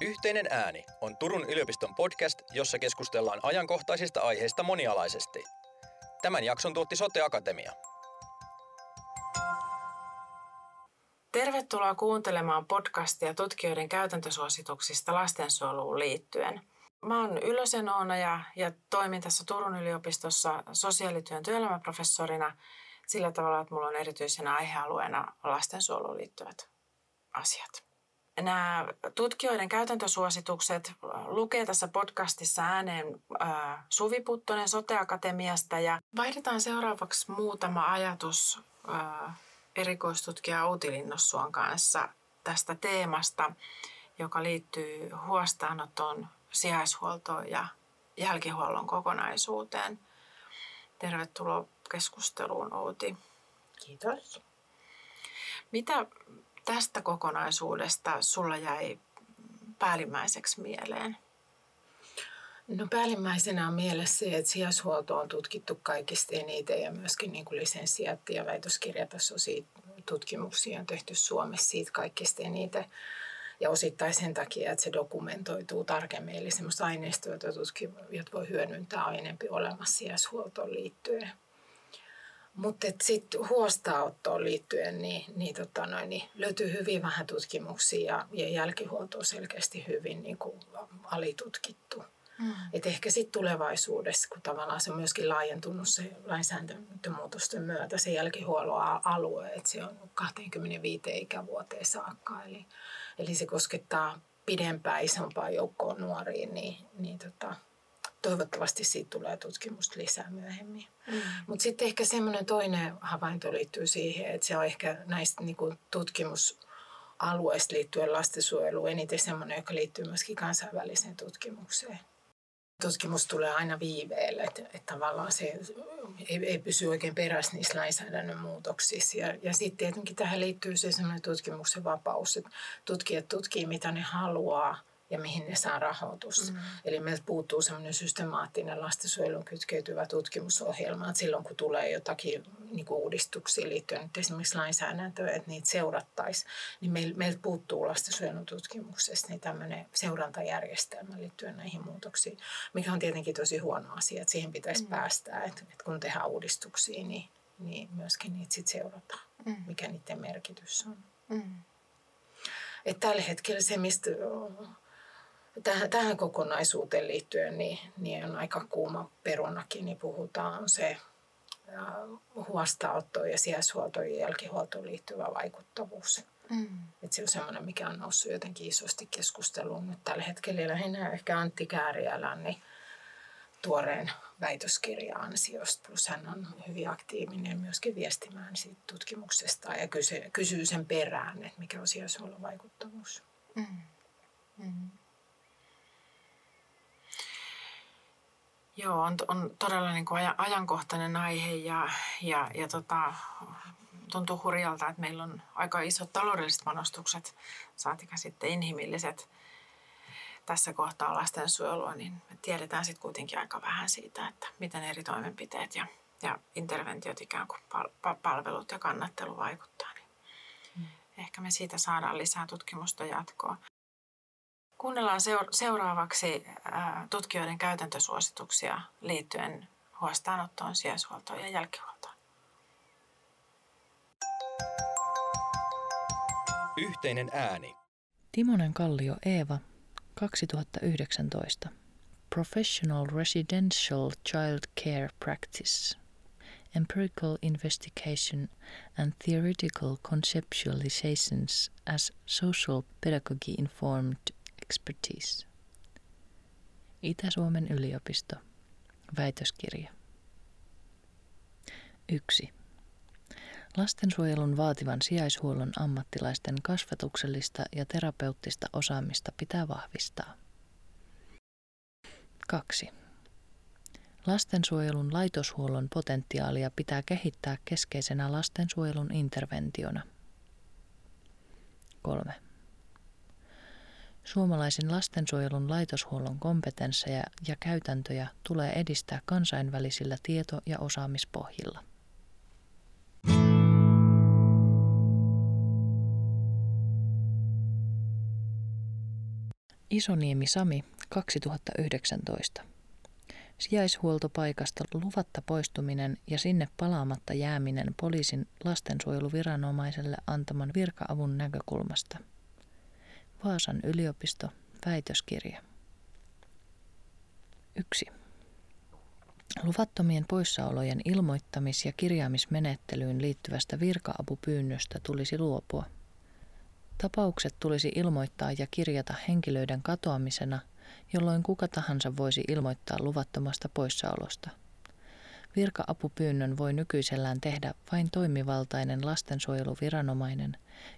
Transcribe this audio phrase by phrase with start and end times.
[0.00, 5.44] Yhteinen ääni on Turun yliopiston podcast, jossa keskustellaan ajankohtaisista aiheista monialaisesti.
[6.22, 7.72] Tämän jakson tuotti Sote Akatemia.
[11.32, 16.60] Tervetuloa kuuntelemaan podcastia tutkijoiden käytäntösuosituksista lastensuojeluun liittyen.
[17.06, 22.56] Mä oon Ylösen Oona ja, ja toimin tässä Turun yliopistossa sosiaalityön työelämäprofessorina
[23.06, 26.68] sillä tavalla, että mulla on erityisenä aihealueena lastensuojeluun liittyvät
[27.32, 27.87] asiat.
[28.42, 30.92] Nämä tutkijoiden käytäntösuositukset
[31.26, 38.60] lukee tässä podcastissa ääneen äh, Suvi Puttonen Sote-akatemiasta ja vaihdetaan seuraavaksi muutama ajatus
[38.94, 39.40] äh,
[39.76, 42.08] erikoistutkija Outi Linnossuon kanssa
[42.44, 43.52] tästä teemasta,
[44.18, 47.66] joka liittyy huostaanoton, sijaishuoltoon ja
[48.16, 49.98] jälkihuollon kokonaisuuteen.
[50.98, 53.16] Tervetuloa keskusteluun Outi.
[53.86, 54.42] Kiitos.
[55.72, 56.06] Mitä
[56.74, 58.98] tästä kokonaisuudesta sulla jäi
[59.78, 61.16] päällimmäiseksi mieleen?
[62.68, 67.60] No päällimmäisenä on mielessä se, että sijaishuolto on tutkittu kaikista eniten ja myöskin niin kuin
[67.60, 69.62] lisensiaatti- ja väitöskirjatasoisia
[70.06, 72.84] tutkimuksia on tehty Suomessa siitä kaikista eniten.
[73.60, 79.04] Ja osittain sen takia, että se dokumentoituu tarkemmin, eli sellaista aineistoa, jota tutkijat voi hyödyntää
[79.04, 81.32] aiempi olemassa sijaishuoltoon liittyen.
[82.54, 88.48] Mutta sitten huostaanottoon liittyen niin, niin, tota noin, niin löytyy hyvin vähän tutkimuksia ja, ja
[88.48, 90.60] jälkihuolto on selkeästi hyvin niin kuin,
[91.04, 92.04] alitutkittu.
[92.38, 92.54] Mm.
[92.72, 99.00] Et ehkä sitten tulevaisuudessa, kun tavallaan se on myöskin laajentunut se lainsäädäntömuutosten myötä se jälkihuollon
[99.04, 102.42] alue, että se on 25 ikävuoteen saakka.
[102.44, 102.66] Eli,
[103.18, 107.56] eli se koskettaa pidempään isompaa joukkoa nuoria, niin, niin tota,
[108.22, 110.86] toivottavasti siitä tulee tutkimusta lisää myöhemmin.
[111.06, 111.20] Mm.
[111.46, 117.74] Mutta sitten ehkä semmoinen toinen havainto liittyy siihen, että se on ehkä näistä niinku tutkimusalueista
[117.74, 121.98] liittyen lastensuojeluun eniten semmoinen, joka liittyy myöskin kansainväliseen tutkimukseen.
[122.82, 125.58] Tutkimus tulee aina viiveelle, että, että tavallaan se
[126.28, 129.18] ei, ei pysy oikein perässä niissä lainsäädännön muutoksissa.
[129.18, 132.50] Ja, ja sitten tietenkin tähän liittyy se semmoinen tutkimuksen vapaus, että
[132.84, 134.78] tutkijat tutkii mitä ne haluaa–
[135.10, 136.52] ja mihin ne saa rahoitusta.
[136.52, 136.58] Mm.
[136.84, 143.00] Eli meiltä puuttuu semmoinen systemaattinen lastensuojelun kytkeytyvä tutkimusohjelma, että silloin kun tulee jotakin niin kuin
[143.00, 149.86] uudistuksia liittyen nyt esimerkiksi lainsäädäntöön, että niitä seurattaisiin, niin meiltä puuttuu lastensuojelun tutkimuksesta niin tämmöinen
[149.94, 152.38] seurantajärjestelmä liittyen näihin muutoksiin,
[152.74, 154.88] mikä on tietenkin tosi huono asia, että siihen pitäisi mm.
[154.88, 159.56] päästä, että, että kun tehdään uudistuksia, niin, niin myöskin niitä sitten seurataan, mm.
[159.66, 160.96] mikä niiden merkitys on.
[161.28, 161.62] Mm.
[162.84, 164.10] Että tällä hetkellä se, mistä
[165.62, 170.96] tähän, tähän kokonaisuuteen liittyen niin, niin on aika kuuma perunakin, niin puhutaan se
[172.48, 176.24] huostaanotto ja sijaishuoltoon ja jälkihuoltoon liittyvä vaikuttavuus.
[176.50, 176.78] Mm.
[177.02, 180.68] Et se on semmoinen, mikä on noussut jotenkin isosti keskusteluun nyt tällä hetkellä.
[180.68, 182.62] Lähinnä ehkä Antti Kääriälän niin
[183.62, 185.88] tuoreen väitöskirja-ansiosta.
[185.88, 191.60] Plus hän on hyvin aktiivinen myöskin viestimään siitä tutkimuksesta ja kysyy, kysyy sen perään, että
[191.60, 193.22] mikä on sijaishuollon vaikuttavuus.
[193.54, 193.66] Mm.
[194.56, 194.90] Mm.
[198.78, 201.90] Joo, on, on todella niin kuin ajankohtainen aihe ja,
[202.22, 203.14] ja, ja tota,
[204.12, 207.36] tuntuu hurjalta, että meillä on aika isot taloudelliset panostukset,
[207.76, 209.28] saatika sitten inhimilliset
[210.46, 215.74] tässä kohtaa lastensuojelua, niin me tiedetään sitten kuitenkin aika vähän siitä, että miten eri toimenpiteet
[215.74, 215.86] ja,
[216.22, 219.94] ja interventiot ikään kuin pal- palvelut ja kannattelu vaikuttaa.
[219.94, 220.08] Niin
[220.76, 220.84] mm.
[221.18, 223.56] Ehkä me siitä saadaan lisää tutkimusta jatkoa.
[224.78, 226.46] Kuunnellaan seuraavaksi
[227.10, 229.68] tutkijoiden käytäntösuosituksia liittyen
[230.00, 232.14] huostaanottoon, sijaishuoltoon ja jälkihuoltoon.
[236.76, 237.76] Yhteinen ääni.
[238.32, 239.58] Timonen Kallio Eeva,
[240.14, 241.68] 2019.
[242.34, 245.98] Professional Residential Child Care Practice.
[246.76, 248.48] Empirical Investigation
[248.98, 254.16] and Theoretical Conceptualizations as Social Pedagogy Informed
[254.70, 255.46] Expertise.
[257.02, 258.36] Itä-Suomen yliopisto.
[259.16, 259.92] Väitöskirja.
[262.08, 262.52] 1.
[263.76, 270.34] Lastensuojelun vaativan sijaishuollon ammattilaisten kasvatuksellista ja terapeuttista osaamista pitää vahvistaa.
[272.48, 272.90] 2.
[274.26, 280.02] Lastensuojelun laitoshuollon potentiaalia pitää kehittää keskeisenä lastensuojelun interventiona.
[282.02, 282.47] 3.
[284.32, 291.84] Suomalaisen lastensuojelun laitoshuollon kompetensseja ja käytäntöjä tulee edistää kansainvälisillä tieto- ja osaamispohjilla.
[299.90, 302.62] Isoniemi Sami 2019.
[303.58, 312.18] Sijaishuoltopaikasta luvatta poistuminen ja sinne palaamatta jääminen poliisin lastensuojeluviranomaiselle antaman virkaavun näkökulmasta.
[313.44, 314.48] Vaasan yliopisto,
[314.86, 315.62] väitöskirja.
[317.76, 318.06] 1.
[319.62, 325.84] Luvattomien poissaolojen ilmoittamis- ja kirjaamismenettelyyn liittyvästä virka-apupyynnöstä tulisi luopua.
[327.02, 330.60] Tapaukset tulisi ilmoittaa ja kirjata henkilöiden katoamisena,
[331.12, 334.50] jolloin kuka tahansa voisi ilmoittaa luvattomasta poissaolosta.
[335.56, 340.56] Virka-apupyynnön voi nykyisellään tehdä vain toimivaltainen lastensuojeluviranomainen,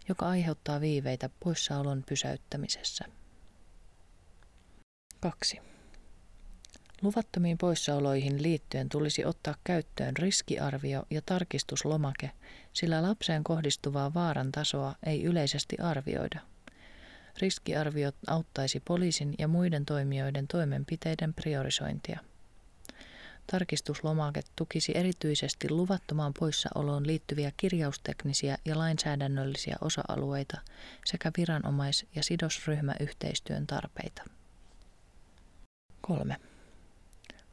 [0.09, 3.05] joka aiheuttaa viiveitä poissaolon pysäyttämisessä.
[5.21, 5.61] 2.
[7.03, 12.31] Luvattomiin poissaoloihin liittyen tulisi ottaa käyttöön riskiarvio ja tarkistuslomake,
[12.73, 16.41] sillä lapseen kohdistuvaa vaaran tasoa ei yleisesti arvioida.
[17.41, 22.21] Riskiarvio auttaisi poliisin ja muiden toimijoiden toimenpiteiden priorisointia.
[23.51, 30.61] Tarkistuslomake tukisi erityisesti luvattomaan poissaoloon liittyviä kirjausteknisiä ja lainsäädännöllisiä osa-alueita
[31.05, 34.23] sekä viranomais- ja sidosryhmäyhteistyön tarpeita.
[36.01, 36.37] 3.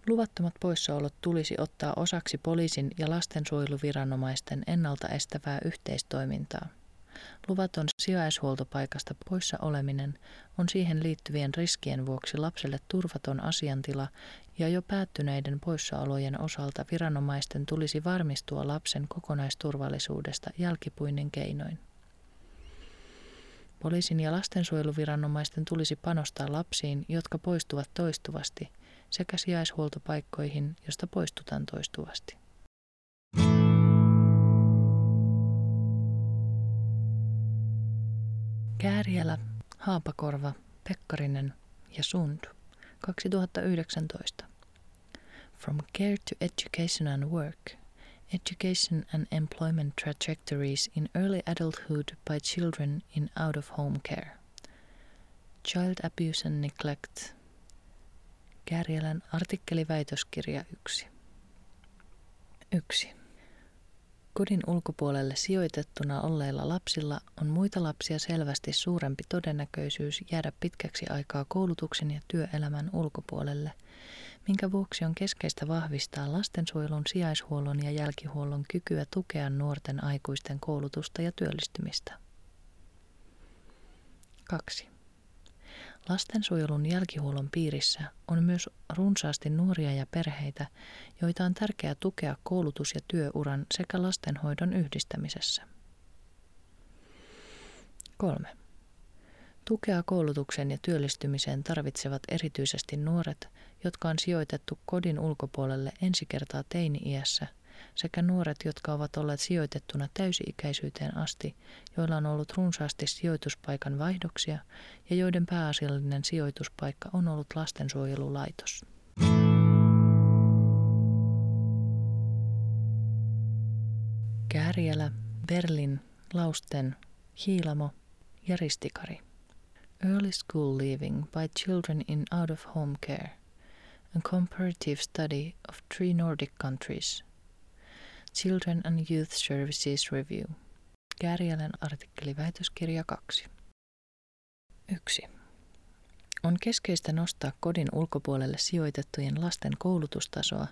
[0.08, 6.68] Luvattomat poissaolot tulisi ottaa osaksi poliisin ja lastensuojeluviranomaisten ennalta estävää yhteistoimintaa.
[7.48, 10.20] Luvaton sijaishuoltopaikasta poissa oleminen
[10.58, 14.08] on siihen liittyvien riskien vuoksi lapselle turvaton asiantila
[14.58, 21.80] ja jo päättyneiden poissaolojen osalta viranomaisten tulisi varmistua lapsen kokonaisturvallisuudesta jälkipuinnin keinoin.
[23.80, 28.70] Poliisin ja lastensuojeluviranomaisten tulisi panostaa lapsiin, jotka poistuvat toistuvasti–
[29.10, 32.38] sekä sijaishuoltopaikkoihin, josta poistutaan toistuvasti.
[38.88, 39.38] Kääriälä,
[39.78, 40.54] Haapakorva,
[40.84, 41.54] Pekkarinen
[41.98, 42.40] ja Sund
[43.00, 44.48] 2019.
[45.58, 47.72] From Care to Education and Work
[48.34, 54.38] Education and Employment Trajectories in Early Adulthood by Children in Out of Home Care.
[55.64, 57.34] Child Abuse and Neglect
[58.66, 61.08] Kärjelän artikkeliväitöskirja 1.
[62.72, 63.17] 1.
[64.38, 72.12] Kodin ulkopuolelle sijoitettuna olleilla lapsilla on muita lapsia selvästi suurempi todennäköisyys jäädä pitkäksi aikaa koulutuksen
[72.12, 73.72] ja työelämän ulkopuolelle,
[74.48, 81.32] minkä vuoksi on keskeistä vahvistaa lastensuojelun sijaishuollon ja jälkihuollon kykyä tukea nuorten aikuisten koulutusta ja
[81.32, 82.14] työllistymistä.
[84.44, 84.88] 2.
[86.10, 90.68] Lastensuojelun jälkihuollon piirissä on myös runsaasti nuoria ja perheitä,
[91.22, 95.64] joita on tärkeää tukea koulutus- ja työuran sekä lastenhoidon yhdistämisessä.
[98.18, 98.58] 3.
[99.66, 103.50] Tukea koulutuksen ja työllistymiseen tarvitsevat erityisesti nuoret,
[103.84, 107.48] jotka on sijoitettu kodin ulkopuolelle ensi kertaa teini-iässä
[107.98, 111.56] sekä nuoret, jotka ovat olleet sijoitettuna täysi-ikäisyyteen asti,
[111.98, 114.60] joilla on ollut runsaasti sijoituspaikan vaihdoksia
[115.10, 118.86] ja joiden pääasiallinen sijoituspaikka on ollut lastensuojelulaitos.
[124.50, 125.12] Kääriälä,
[125.48, 126.00] Berlin,
[126.34, 126.96] Lausten,
[127.46, 127.92] Hiilamo
[128.48, 129.20] ja Ristikari.
[130.06, 133.30] Early School Leaving by Children in Out of Home Care.
[134.18, 137.28] A comparative study of three Nordic countries
[138.34, 140.46] Children and Youth Services Review.
[141.22, 143.46] Kääriälän artikkeli väitöskirja 2.
[144.96, 145.22] 1.
[146.44, 150.68] On keskeistä nostaa kodin ulkopuolelle sijoitettujen lasten koulutustasoa,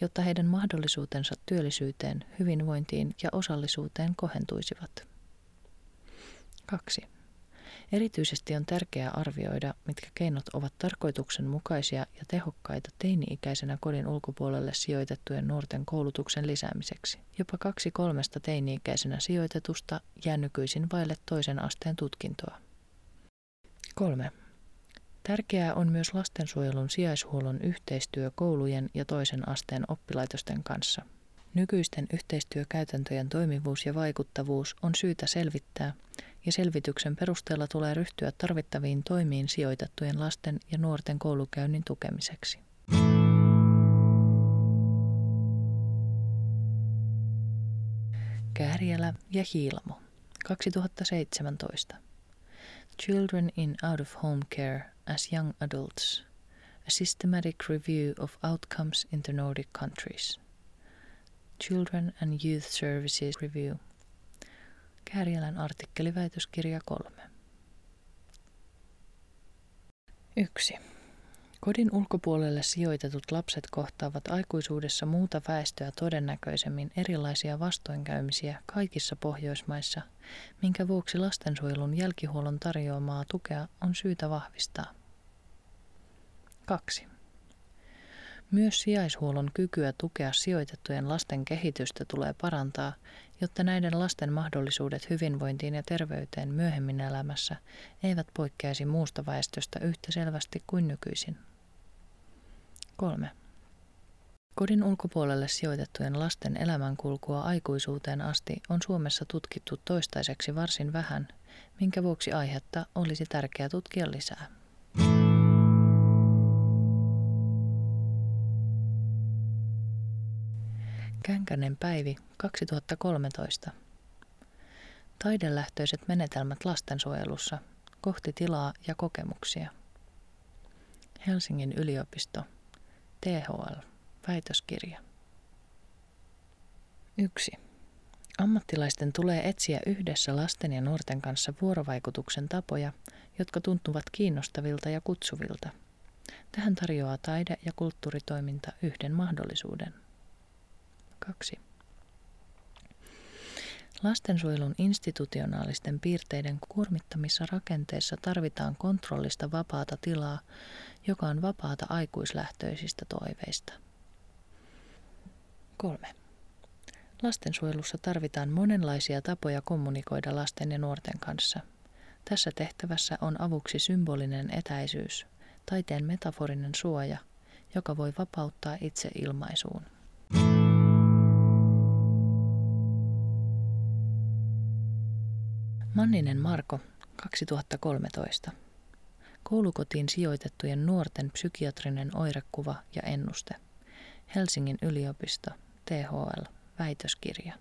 [0.00, 5.06] jotta heidän mahdollisuutensa työllisyyteen, hyvinvointiin ja osallisuuteen kohentuisivat.
[6.66, 7.17] 2.
[7.92, 15.86] Erityisesti on tärkeää arvioida, mitkä keinot ovat tarkoituksenmukaisia ja tehokkaita teini-ikäisenä kodin ulkopuolelle sijoitettujen nuorten
[15.86, 17.18] koulutuksen lisäämiseksi.
[17.38, 22.58] Jopa kaksi kolmesta teini-ikäisenä sijoitetusta jää nykyisin vaille toisen asteen tutkintoa.
[23.94, 24.30] 3.
[25.22, 31.02] Tärkeää on myös lastensuojelun sijaishuollon yhteistyö koulujen ja toisen asteen oppilaitosten kanssa.
[31.54, 35.92] Nykyisten yhteistyökäytäntöjen toimivuus ja vaikuttavuus on syytä selvittää
[36.46, 42.58] ja selvityksen perusteella tulee ryhtyä tarvittaviin toimiin sijoitettujen lasten ja nuorten koulukäynnin tukemiseksi.
[48.54, 50.00] Kääriälä ja Hiilamo
[50.44, 51.96] 2017.
[53.02, 56.24] Children in out of home care as young adults.
[56.86, 60.47] A systematic review of outcomes in the Nordic countries.
[61.64, 63.76] Children and Youth Services Review
[65.04, 67.10] Kääriälän artikkeliväitöskirja 3.
[70.36, 70.74] Yksi.
[71.60, 80.00] Kodin ulkopuolelle sijoitetut lapset kohtaavat aikuisuudessa muuta väestöä todennäköisemmin erilaisia vastoinkäymisiä kaikissa Pohjoismaissa,
[80.62, 84.94] minkä vuoksi lastensuojelun jälkihuollon tarjoamaa tukea on syytä vahvistaa.
[86.66, 87.17] 2.
[88.50, 92.92] Myös sijaishuollon kykyä tukea sijoitettujen lasten kehitystä tulee parantaa,
[93.40, 97.56] jotta näiden lasten mahdollisuudet hyvinvointiin ja terveyteen myöhemmin elämässä
[98.02, 101.38] eivät poikkeaisi muusta väestöstä yhtä selvästi kuin nykyisin.
[102.96, 103.30] 3.
[104.54, 111.28] Kodin ulkopuolelle sijoitettujen lasten elämänkulkua aikuisuuteen asti on Suomessa tutkittu toistaiseksi varsin vähän,
[111.80, 114.57] minkä vuoksi aihetta olisi tärkeää tutkia lisää.
[121.28, 123.70] Känkänen Päivi 2013.
[125.18, 127.58] Taidelähtöiset menetelmät lastensuojelussa
[128.00, 129.70] kohti tilaa ja kokemuksia.
[131.26, 132.42] Helsingin yliopisto
[133.20, 133.80] THL,
[134.28, 135.00] väitöskirja.
[137.18, 137.52] 1.
[138.38, 142.92] Ammattilaisten tulee etsiä yhdessä lasten ja nuorten kanssa vuorovaikutuksen tapoja,
[143.38, 145.68] jotka tuntuvat kiinnostavilta ja kutsuvilta.
[146.52, 149.94] Tähän tarjoaa taide- ja kulttuuritoiminta yhden mahdollisuuden.
[151.18, 151.58] 2.
[154.02, 160.40] Lastensuojelun institutionaalisten piirteiden kuormittamissa rakenteissa tarvitaan kontrollista vapaata tilaa,
[161.06, 163.72] joka on vapaata aikuislähtöisistä toiveista.
[165.76, 165.98] 3.
[167.22, 171.60] Lastensuojelussa tarvitaan monenlaisia tapoja kommunikoida lasten ja nuorten kanssa.
[172.24, 175.26] Tässä tehtävässä on avuksi symbolinen etäisyys,
[175.66, 177.18] taiteen metaforinen suoja,
[177.74, 179.97] joka voi vapauttaa itse ilmaisuun.
[185.98, 186.80] Manninen Marko,
[187.16, 188.50] 2013.
[189.42, 193.54] Koulukotiin sijoitettujen nuorten psykiatrinen oirekuva ja ennuste.
[194.34, 195.50] Helsingin yliopisto,
[195.84, 196.42] THL,
[196.78, 197.54] väitöskirja.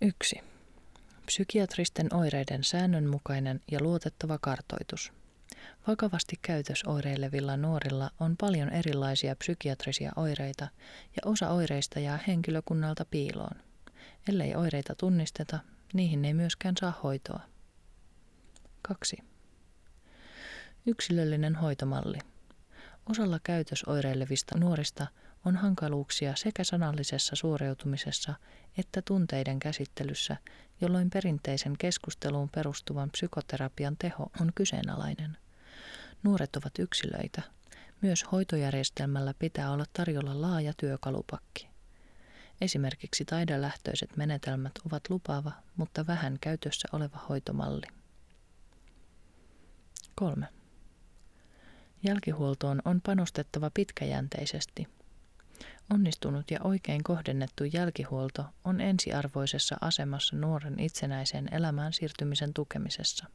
[0.00, 0.40] 1.
[1.26, 5.12] Psykiatristen oireiden säännönmukainen ja luotettava kartoitus.
[5.86, 10.68] Vakavasti käytösoireilevilla nuorilla on paljon erilaisia psykiatrisia oireita
[11.16, 13.56] ja osa oireista jää henkilökunnalta piiloon.
[14.28, 15.58] Ellei oireita tunnisteta,
[15.92, 17.40] niihin ei myöskään saa hoitoa.
[18.82, 19.16] 2.
[20.86, 22.18] Yksilöllinen hoitomalli.
[23.10, 25.06] Osalla käytösoireilevista nuorista
[25.44, 28.34] on hankaluuksia sekä sanallisessa suoriutumisessa
[28.78, 30.36] että tunteiden käsittelyssä,
[30.80, 35.36] jolloin perinteisen keskusteluun perustuvan psykoterapian teho on kyseenalainen.
[36.22, 37.42] Nuoret ovat yksilöitä.
[38.00, 41.69] Myös hoitojärjestelmällä pitää olla tarjolla laaja työkalupakki.
[42.60, 47.86] Esimerkiksi taidelähtöiset menetelmät ovat lupaava, mutta vähän käytössä oleva hoitomalli.
[50.14, 50.46] 3.
[52.02, 54.88] Jälkihuoltoon on panostettava pitkäjänteisesti.
[55.92, 63.26] Onnistunut ja oikein kohdennettu jälkihuolto on ensiarvoisessa asemassa nuoren itsenäiseen elämään siirtymisen tukemisessa.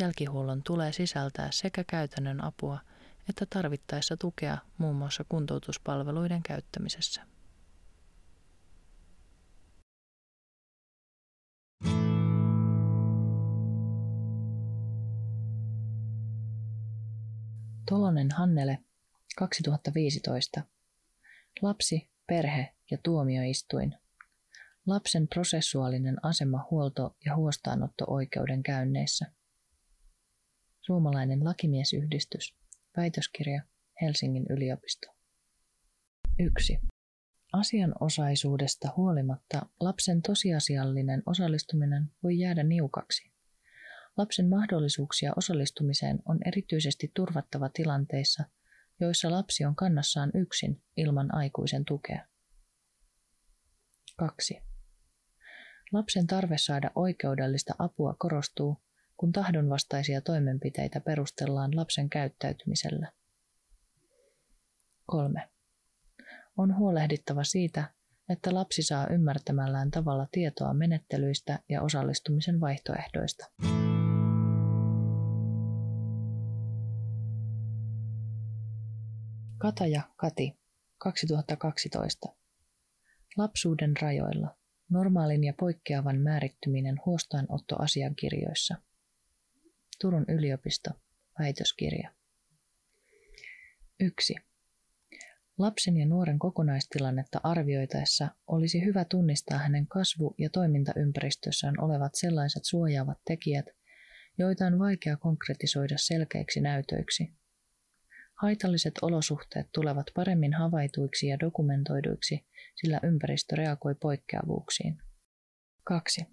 [0.00, 2.78] Jälkihuollon tulee sisältää sekä käytännön apua
[3.28, 7.22] että tarvittaessa tukea muun muassa kuntoutuspalveluiden käyttämisessä.
[17.88, 18.78] Tolonen Hannele,
[19.36, 20.62] 2015.
[21.62, 23.94] Lapsi, perhe ja tuomioistuin.
[24.86, 29.26] Lapsen prosessuaalinen asema huolto- ja huostaanotto-oikeuden käynneissä.
[30.80, 32.54] Suomalainen lakimiesyhdistys.
[32.96, 33.62] Väitöskirja
[34.00, 35.08] Helsingin yliopisto.
[36.38, 36.78] 1.
[37.52, 43.35] Asianosaisuudesta huolimatta lapsen tosiasiallinen osallistuminen voi jäädä niukaksi.
[44.16, 48.44] Lapsen mahdollisuuksia osallistumiseen on erityisesti turvattava tilanteissa,
[49.00, 52.26] joissa lapsi on kannassaan yksin ilman aikuisen tukea.
[54.16, 54.62] 2.
[55.92, 58.76] Lapsen tarve saada oikeudellista apua korostuu,
[59.16, 63.12] kun tahdonvastaisia toimenpiteitä perustellaan lapsen käyttäytymisellä.
[65.06, 65.48] 3.
[66.56, 67.90] On huolehdittava siitä,
[68.28, 73.46] että lapsi saa ymmärtämällään tavalla tietoa menettelyistä ja osallistumisen vaihtoehdoista.
[79.58, 80.56] Kataja Kati,
[80.98, 82.28] 2012.
[83.36, 84.56] Lapsuuden rajoilla.
[84.90, 88.74] Normaalin ja poikkeavan määrittyminen huostaanottoasiakirjoissa.
[90.00, 90.90] Turun yliopisto.
[91.38, 92.10] Väitöskirja.
[94.00, 94.34] 1.
[95.58, 103.18] Lapsen ja nuoren kokonaistilannetta arvioitaessa olisi hyvä tunnistaa hänen kasvu- ja toimintaympäristössään olevat sellaiset suojaavat
[103.24, 103.66] tekijät,
[104.38, 107.32] joita on vaikea konkretisoida selkeiksi näytöiksi.
[108.42, 114.98] Haitalliset olosuhteet tulevat paremmin havaituiksi ja dokumentoiduiksi, sillä ympäristö reagoi poikkeavuuksiin.
[115.84, 116.26] 2.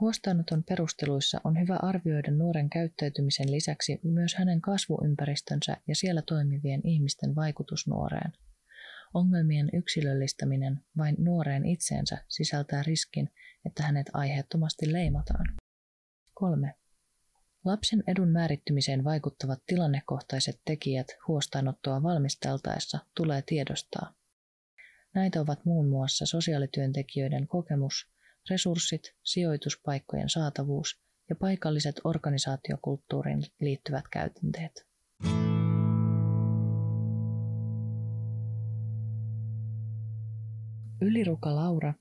[0.00, 7.34] Huostaanoton perusteluissa on hyvä arvioida nuoren käyttäytymisen lisäksi myös hänen kasvuympäristönsä ja siellä toimivien ihmisten
[7.34, 8.32] vaikutus nuoreen.
[9.14, 13.30] Ongelmien yksilöllistäminen vain nuoreen itseensä sisältää riskin,
[13.66, 15.46] että hänet aiheettomasti leimataan.
[16.34, 16.74] 3.
[17.64, 24.14] Lapsen edun määrittymiseen vaikuttavat tilannekohtaiset tekijät huostaanottoa valmisteltaessa tulee tiedostaa.
[25.14, 28.08] Näitä ovat muun muassa sosiaalityöntekijöiden kokemus,
[28.50, 34.86] resurssit, sijoituspaikkojen saatavuus ja paikalliset organisaatiokulttuuriin liittyvät käytänteet.
[41.00, 41.94] Yliruka Laura,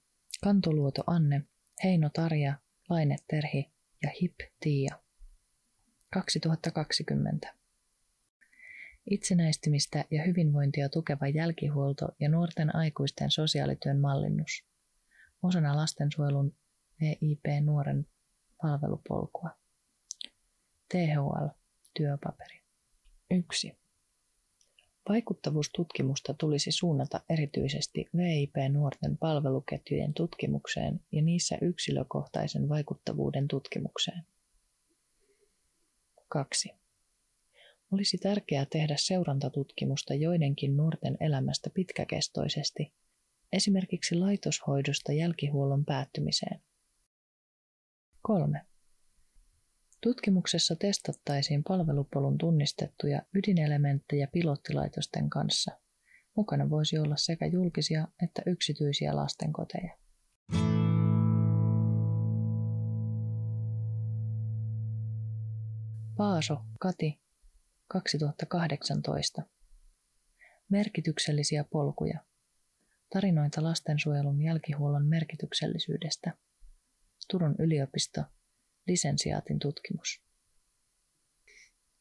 [0.43, 1.41] Kantoluoto Anne,
[1.83, 2.53] Heino Tarja,
[2.89, 3.71] Laine Terhi
[4.03, 5.02] ja Hip Tiia.
[6.13, 7.53] 2020.
[9.09, 14.63] Itsenäistymistä ja hyvinvointia tukeva jälkihuolto ja nuorten aikuisten sosiaalityön mallinnus.
[15.43, 16.55] Osana lastensuojelun
[17.01, 18.07] VIP-nuoren
[18.61, 19.49] palvelupolkua.
[20.89, 21.47] THL,
[21.93, 22.59] työpaperi.
[23.31, 23.77] 1.
[25.09, 34.23] Vaikuttavuustutkimusta tulisi suunnata erityisesti VIP-nuorten palveluketjujen tutkimukseen ja niissä yksilökohtaisen vaikuttavuuden tutkimukseen.
[36.33, 36.69] 2.
[37.91, 42.93] Olisi tärkeää tehdä seurantatutkimusta joidenkin nuorten elämästä pitkäkestoisesti,
[43.51, 46.61] esimerkiksi laitoshoidosta jälkihuollon päättymiseen.
[48.21, 48.61] 3.
[50.01, 55.71] Tutkimuksessa testattaisiin palvelupolun tunnistettuja ydinelementtejä pilottilaitosten kanssa.
[56.35, 59.97] Mukana voisi olla sekä julkisia että yksityisiä lastenkoteja.
[66.17, 67.19] Paaso, Kati,
[67.87, 69.41] 2018.
[70.69, 72.19] Merkityksellisiä polkuja.
[73.13, 76.33] Tarinoita lastensuojelun jälkihuollon merkityksellisyydestä.
[77.31, 78.21] Turun yliopisto,
[78.87, 80.21] lisensiaatin tutkimus.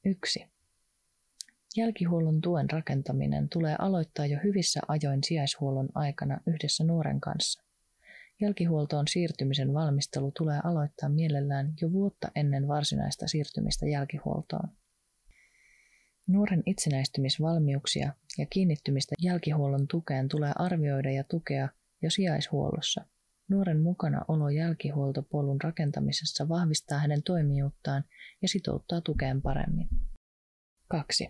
[0.05, 0.47] 1.
[1.77, 7.63] Jälkihuollon tuen rakentaminen tulee aloittaa jo hyvissä ajoin sijaishuollon aikana yhdessä nuoren kanssa.
[8.43, 14.69] Jälkihuoltoon siirtymisen valmistelu tulee aloittaa mielellään jo vuotta ennen varsinaista siirtymistä jälkihuoltoon.
[16.27, 21.69] Nuoren itsenäistymisvalmiuksia ja kiinnittymistä jälkihuollon tukeen tulee arvioida ja tukea
[22.03, 23.05] jo sijaishuollossa.
[23.49, 28.05] Nuoren mukana olo jälkihuoltopolun rakentamisessa vahvistaa hänen toimijuuttaan
[28.43, 29.89] ja sitouttaa tukeen paremmin.
[30.89, 31.29] 2.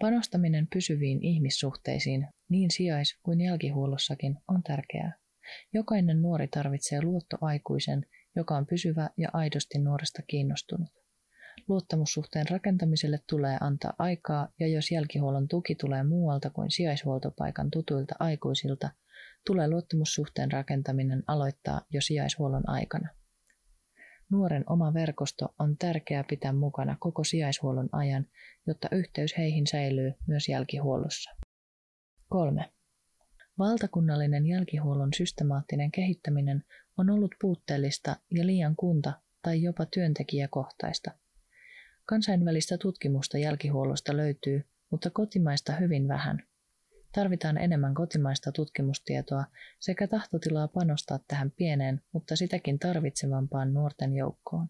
[0.00, 5.25] Panostaminen pysyviin ihmissuhteisiin niin sijais- kuin jälkihuollossakin on tärkeää.
[5.72, 8.06] Jokainen nuori tarvitsee luottoaikuisen,
[8.36, 10.88] joka on pysyvä ja aidosti nuoresta kiinnostunut.
[11.68, 18.90] Luottamussuhteen rakentamiselle tulee antaa aikaa ja jos jälkihuollon tuki tulee muualta kuin sijaishuoltopaikan tutuilta aikuisilta,
[19.46, 23.08] tulee luottamussuhteen rakentaminen aloittaa jo sijaishuollon aikana.
[24.30, 28.26] Nuoren oma verkosto on tärkeää pitää mukana koko sijaishuollon ajan,
[28.66, 31.30] jotta yhteys heihin säilyy myös jälkihuollossa.
[32.28, 32.72] 3.
[33.58, 36.64] Valtakunnallinen jälkihuollon systemaattinen kehittäminen
[36.98, 41.10] on ollut puutteellista ja liian kunta- tai jopa työntekijäkohtaista.
[42.06, 46.42] Kansainvälistä tutkimusta jälkihuollosta löytyy, mutta kotimaista hyvin vähän.
[47.12, 49.44] Tarvitaan enemmän kotimaista tutkimustietoa
[49.78, 54.68] sekä tahtotilaa panostaa tähän pieneen, mutta sitäkin tarvitsevampaan nuorten joukkoon.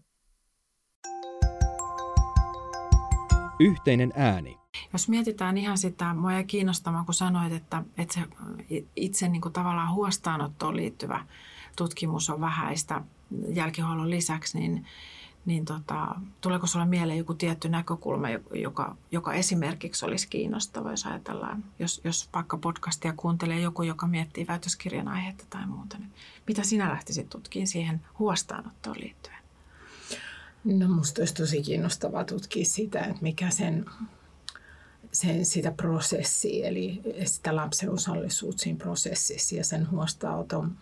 [3.61, 4.66] Yhteinen ääni.
[4.93, 8.21] Jos mietitään ihan sitä, mua jäi kiinnostamaan, kun sanoit, että, että se
[8.97, 11.25] itse niin kuin tavallaan huostaanottoon liittyvä
[11.77, 13.03] tutkimus on vähäistä
[13.49, 14.85] jälkihuollon lisäksi, niin,
[15.47, 21.65] niin tota, tuleeko sinulle mieleen joku tietty näkökulma, joka, joka esimerkiksi olisi kiinnostava, jos ajatellaan,
[21.79, 26.13] jos, jos vaikka podcastia kuuntelee joku, joka miettii väitöskirjan aihetta tai muuta, niin
[26.49, 29.37] mitä sinä lähtisit tutkimaan siihen huostaanottoon liittyen?
[30.65, 33.85] No musta olisi tosi kiinnostavaa tutkia sitä, että mikä sen
[35.17, 40.77] sen, sitä prosessia, eli sitä lapsen osallisuutta siinä prosessissa ja sen huostaanoton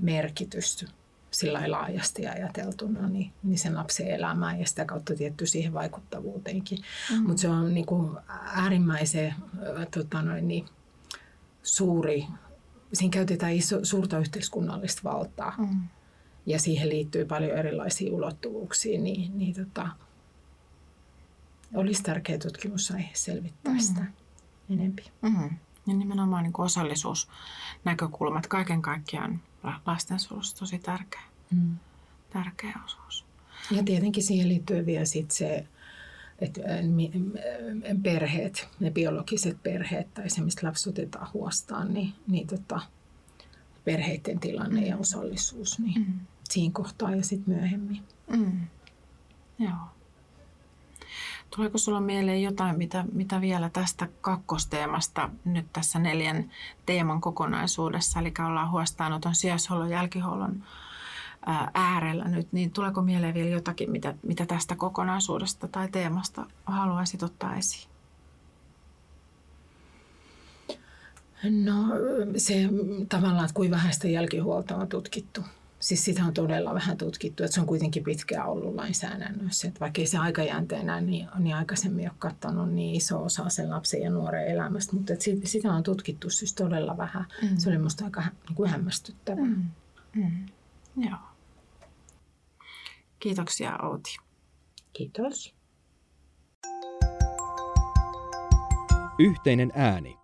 [0.00, 0.86] merkitystä
[1.30, 6.78] sillä laajasti ajateltuna niin, niin sen lapsen elämään ja sitä kautta tietty siihen vaikuttavuuteenkin.
[6.78, 7.26] Mm-hmm.
[7.26, 9.34] Mutta se on niin kuin äärimmäisen
[9.90, 10.64] tota noin, niin,
[11.62, 12.26] suuri,
[12.92, 15.80] siinä käytetään iso, suurta yhteiskunnallista valtaa mm-hmm.
[16.46, 19.88] ja siihen liittyy paljon erilaisia ulottuvuuksia, niin, niin tota,
[21.74, 23.86] olisi tärkeä tutkimusaihe selvittää mm-hmm.
[23.86, 24.04] sitä
[24.70, 25.10] enempi.
[25.22, 25.50] Mm-hmm.
[25.86, 29.40] Ja nimenomaan niin osallisuusnäkökulmat kaiken kaikkiaan
[29.86, 31.76] lastensuojelussa tosi tärkeä, mm.
[32.30, 33.24] tärkeä osuus.
[33.70, 35.66] Ja tietenkin siihen liittyy vielä sit se,
[36.38, 36.60] että
[38.02, 42.80] perheet, ne biologiset perheet tai se, mistä lapsi otetaan huostaan, niin, niin tota,
[43.84, 44.86] perheiden tilanne mm.
[44.86, 46.20] ja osallisuus, niin mm.
[46.50, 48.02] siinä kohtaa ja sitten myöhemmin.
[48.36, 48.60] Mm.
[49.58, 49.91] Joo.
[51.56, 56.50] Tuleeko sulla mieleen jotain, mitä, mitä vielä tästä kakkosteemasta nyt tässä neljän
[56.86, 60.62] teeman kokonaisuudessa, eli ollaan huostaanoton sijaishuollon jälkihuollon
[61.74, 67.56] äärellä nyt, niin tuleeko mieleen vielä jotakin, mitä, mitä tästä kokonaisuudesta tai teemasta haluaisit ottaa
[67.56, 67.88] esiin?
[71.50, 71.72] No
[72.36, 72.54] se
[73.08, 75.40] tavallaan, että kuinka vähän sitä jälkihuoltoa on tutkittu.
[75.82, 79.68] Siis sitä on todella vähän tutkittu, että se on kuitenkin pitkään ollut lainsäädännössä.
[79.68, 84.02] Että vaikka ei se aikajänteenä niin, niin aikaisemmin ole katsonut niin iso osa sen lapsen
[84.02, 87.26] ja nuoren elämästä, mutta että sitä on tutkittu siis todella vähän.
[87.42, 87.56] Mm.
[87.56, 89.44] Se oli minusta aika niin kuin hämmästyttävää.
[89.44, 89.64] Mm.
[90.14, 90.46] Mm.
[90.96, 91.18] Joo.
[93.18, 94.16] Kiitoksia Outi.
[94.92, 95.54] Kiitos.
[99.18, 100.21] Yhteinen ääni.